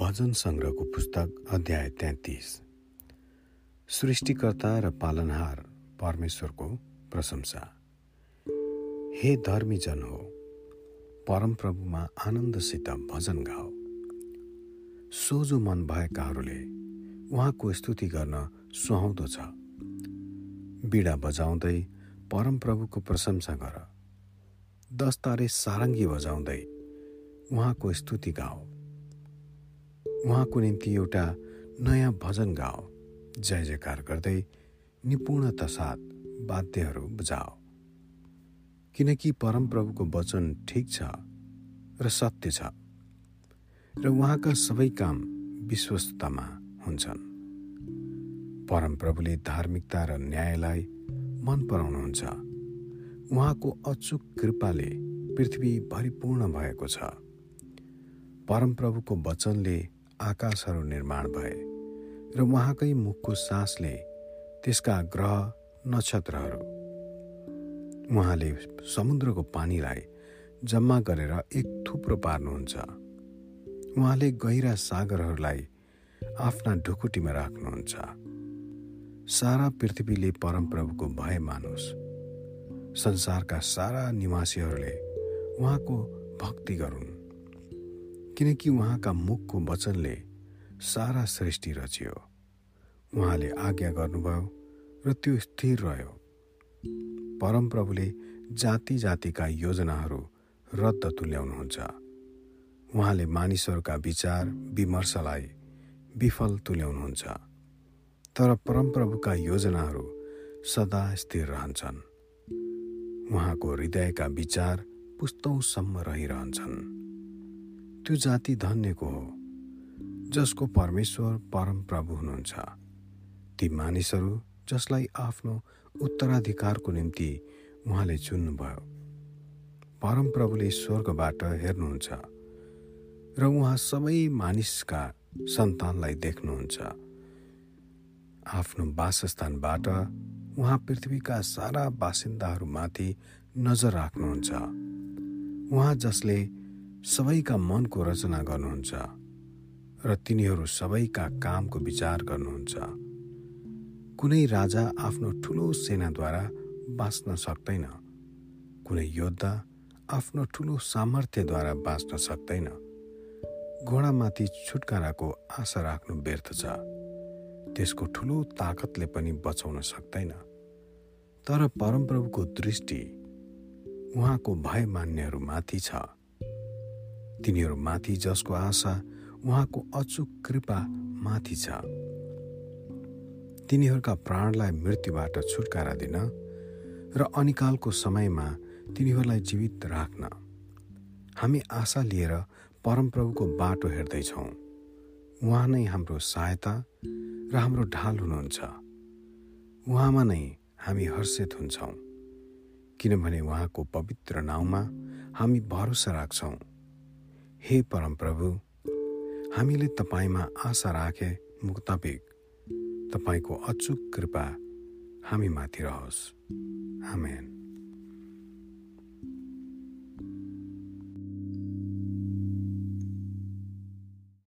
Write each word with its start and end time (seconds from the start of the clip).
भजन 0.00 0.32
सङ्ग्रहको 0.32 0.84
पुस्तक 0.84 1.44
अध्याय 1.50 1.88
तेत्तिस 1.90 2.46
सृष्टिकर्ता 3.88 4.78
र 4.78 4.90
पालनहार 4.90 5.60
परमेश्वरको 6.00 6.68
प्रशंसा। 7.12 7.60
हे 9.16 9.36
धर्मीजन 9.36 10.02
हो 10.02 10.18
परमप्रभुमा 11.28 12.08
आनन्दसित 12.26 12.90
भजन 12.90 13.44
गाओ। 13.44 13.68
सोझो 15.12 15.58
मन 15.58 15.84
भएकाहरूले 15.86 16.60
उहाँको 17.36 17.72
स्तुति 17.72 18.06
गर्न 18.06 18.48
सुहाउँदो 18.72 19.26
छ। 19.26 19.38
बिडा 20.90 21.16
बजाउँदै 21.16 21.82
परमप्रभुको 22.32 23.00
प्रशंसा 23.00 23.54
गर। 23.54 23.78
दस्तारे 24.96 25.48
सारङ्गी 25.48 26.06
बजाउँदै 26.06 26.60
उहाँको 27.52 27.92
स्तुति 27.92 28.32
गाओ। 28.32 28.69
उहाँको 30.26 30.60
निम्ति 30.60 30.94
एउटा 30.94 31.24
नयाँ 31.80 32.12
भजन 32.22 32.54
गाओ। 32.54 32.80
जय 33.38 33.64
जयकार 33.64 34.00
गर्दै 34.08 34.38
निपुणता 35.04 35.66
साथ 35.66 36.00
वाद्यहरू 36.50 37.02
बुझाओ 37.08 37.50
किनकि 38.94 39.32
परमप्रभुको 39.32 40.04
वचन 40.14 40.44
ठिक 40.68 40.90
छ 40.90 41.02
र 42.02 42.08
सत्य 42.08 42.50
छ 42.50 42.60
र 43.94 44.08
उहाँका 44.08 44.52
सबै 44.54 44.88
काम 44.90 45.16
विश्वस्ततामा 45.68 46.46
हुन्छन्। 46.86 47.20
परमप्रभुले 48.70 49.36
धार्मिकता 49.36 50.04
र 50.04 50.18
न्यायलाई 50.18 50.80
मन 51.44 51.66
पराउनुहुन्छ। 51.70 52.22
उहाँको 53.32 53.70
अचुक 53.86 54.22
कृपाले 54.40 54.90
पृथ्वी 55.36 55.72
भरिपूर्ण 55.92 56.52
भएको 56.52 56.86
छ। 56.86 56.98
परमप्रभुको 58.48 59.14
वचनले 59.26 59.78
आकाशहरू 60.20 60.82
निर्माण 60.82 61.28
भए 61.28 61.54
र 62.36 62.40
उहाँकै 62.40 62.94
मुखको 62.94 63.34
सासले 63.34 63.96
त्यसका 64.64 65.02
ग्रह 65.02 65.52
नक्षत्रहरू। 65.86 66.58
उहाँले 68.18 68.56
समुद्रको 68.82 69.42
पानीलाई 69.42 70.02
जम्मा 70.64 71.00
गरेर 71.00 71.32
एक 71.32 71.84
थुप्रो 71.88 72.16
पार्नुहुन्छ। 72.16 72.76
उहाँले 73.98 74.32
गहिरा 74.32 74.74
सागरहरूलाई 74.74 75.68
आफ्ना 76.40 76.74
ढुकुटीमा 76.74 77.30
राख्नुहुन्छ। 77.30 77.94
सारा 79.30 79.68
पृथ्वीले 79.68 80.30
परमप्रभुको 80.30 81.06
भय 81.06 81.38
मानोस्। 81.38 81.86
संसारका 83.02 83.58
सारा 83.58 84.10
निवासीहरूले 84.10 84.94
उहाँको 85.56 85.96
भक्ति 86.42 86.74
गरून्। 86.74 87.19
किनकि 88.40 88.70
उहाँका 88.70 89.12
मुखको 89.12 89.60
वचनले 89.60 90.22
सारा 90.80 91.24
सृष्टि 91.24 91.72
रचियो। 91.72 92.22
उहाँले 93.16 93.50
आज्ञा 93.50 93.92
गर्नुभयो 93.92 94.56
र 95.06 95.12
त्यो 95.12 95.38
स्थिर 95.38 95.78
रह्यो। 95.78 96.20
परमप्रभुले 97.38 98.12
जाति 98.52 98.96
जातिका 98.98 99.46
योजनाहरू 99.46 100.28
रद्द 100.74 101.10
तुल्याउनुहुन्छ। 101.18 101.78
उहाँले 102.96 103.26
मानिसहरूका 103.26 103.94
विचार 103.94 104.48
विमर्शलाई 104.48 105.50
विफल 106.16 106.58
तुल्याउनुहुन्छ। 106.58 107.24
तर 108.36 108.54
परमप्रभुका 108.54 109.34
योजनाहरू 109.34 110.24
सदा 110.64 111.14
स्थिर 111.14 111.46
रहन्छन्। 111.46 111.96
उहाँको 113.32 113.74
हृदयका 113.74 114.26
विचार 114.26 114.84
पुस्तौसम्म 115.20 115.98
रहिरहन्छन्। 115.98 116.99
त्यो 118.06 118.16
जाति 118.16 118.54
धन्यको 118.56 119.06
हो 119.06 119.24
जसको 120.34 120.66
परमेश्वर 120.66 121.32
परम 121.52 121.82
प्रभु 121.82 122.12
हुनुहुन्छ। 122.14 122.52
ती 123.58 123.68
मानिसहरू 123.68 124.40
जसलाई 124.68 125.06
आफ्नो 125.18 125.54
उत्तराधिकारको 125.94 126.92
निम्ति 126.92 127.30
उहाँले 127.86 128.16
चुन्नुभयो 128.18 128.80
परमप्रभुले 130.02 130.70
स्वर्गबाट 130.70 131.42
हेर्नुहुन्छ 131.62 132.08
र 133.38 133.44
उहाँ 133.44 133.76
सबै 133.76 134.28
मानिसका 134.32 135.02
सन्तानलाई 135.54 136.14
देख्नुहुन्छ। 136.24 136.76
आफ्नो 138.48 138.84
वासस्थानबाट 138.98 139.86
उहाँ 140.58 140.78
पृथ्वीका 140.88 141.40
सारा 141.46 141.84
बासिन्दाहरूमाथि 142.00 143.08
नजर 143.58 143.92
राख्नुहुन्छ। 143.92 144.50
उहाँ 145.72 145.94
जसले 145.94 146.38
सबैका 147.04 147.56
मनको 147.56 148.02
रचना 148.04 148.42
गर्नुहुन्छ 148.42 148.94
र 150.06 150.14
तिनीहरू 150.14 150.66
सबैका 150.66 151.28
कामको 151.28 151.78
विचार 151.78 152.22
गर्नुहुन्छ। 152.22 152.74
कुनै 154.20 154.46
राजा 154.46 154.92
आफ्नो 154.98 155.30
ठुलो 155.30 155.72
सेनाद्वारा 155.72 156.50
बाँच्न 156.96 157.34
सक्दैन। 157.34 157.84
कुनै 158.86 159.04
योद्धा 159.04 159.64
आफ्नो 160.10 160.44
ठुलो 160.44 160.78
सामर्थ्यद्वारा 160.78 161.74
बाँच्न 161.74 162.16
सक्दैन। 162.16 162.68
घोडामाथि 163.84 164.46
छुटकाराको 164.46 165.28
आशा 165.58 165.80
राख्नु 165.80 166.22
व्यर्थ 166.22 166.52
छ। 166.52 166.64
त्यसको 167.76 168.06
ठुलो 168.06 168.44
ताकतले 168.44 169.06
पनि 169.06 169.32
बचाउन 169.32 169.80
सक्दैन। 169.80 170.30
तर 171.48 171.68
परमप्रभुको 171.68 172.44
दृष्टि 172.44 173.00
उहाँको 174.16 174.54
भय 174.54 174.86
मान्नेहरूमाथि 174.86 175.78
छ। 175.78 176.19
तिनीहरूमाथि 177.44 178.16
जसको 178.16 178.54
आशा 178.54 179.02
उहाँको 179.44 179.84
अचुक 179.94 180.28
कृपा 180.46 180.78
माथि 181.24 181.56
छ। 181.56 181.68
तिनीहरूका 183.70 184.14
प्राणलाई 184.14 184.70
मृत्युबाट 184.70 185.34
छुटकारा 185.48 185.94
दिन 185.94 186.16
र 187.16 187.26
अनिकालको 187.36 187.90
समयमा 187.90 188.46
तिनीहरूलाई 188.96 189.40
जीवित 189.40 189.86
राख्न। 189.86 190.28
हामी 191.38 191.60
आशा 191.70 192.02
लिएर 192.02 192.32
परमप्रभुको 192.84 193.46
बाटो 193.46 193.88
हेर्दैछौँ। 193.88 194.48
उहाँ 195.42 195.68
नै 195.68 195.84
हाम्रो 195.84 196.18
सहायता 196.18 196.72
र 197.52 197.56
हाम्रो 197.56 197.84
ढाल 197.84 198.18
हुनुहुन्छ। 198.18 198.58
उहाँमा 199.88 200.22
नै 200.22 200.56
हामी 200.78 201.04
हर्षित 201.04 201.54
हुन्छौँ। 201.60 201.92
किनभने 203.00 203.40
उहाँको 203.40 203.84
पवित्र 203.84 204.40
नाउँमा 204.40 204.80
हामी 205.34 205.60
भरोसा 205.60 206.12
राख्छौँ। 206.12 206.69
हे 207.62 207.82
परमप्रभु 207.82 208.46
हामीले 209.56 209.86
तपाईँमा 209.86 210.46
आशा 210.64 210.90
राखे 210.90 211.30
मुक्तबिक 211.64 212.22
तपाईँको 213.14 213.54
अचुक 213.54 214.10
कृपा 214.14 214.44
हामीमाथि 215.28 215.82
रहोस्। 215.82 216.20
आमेन। 217.14 217.44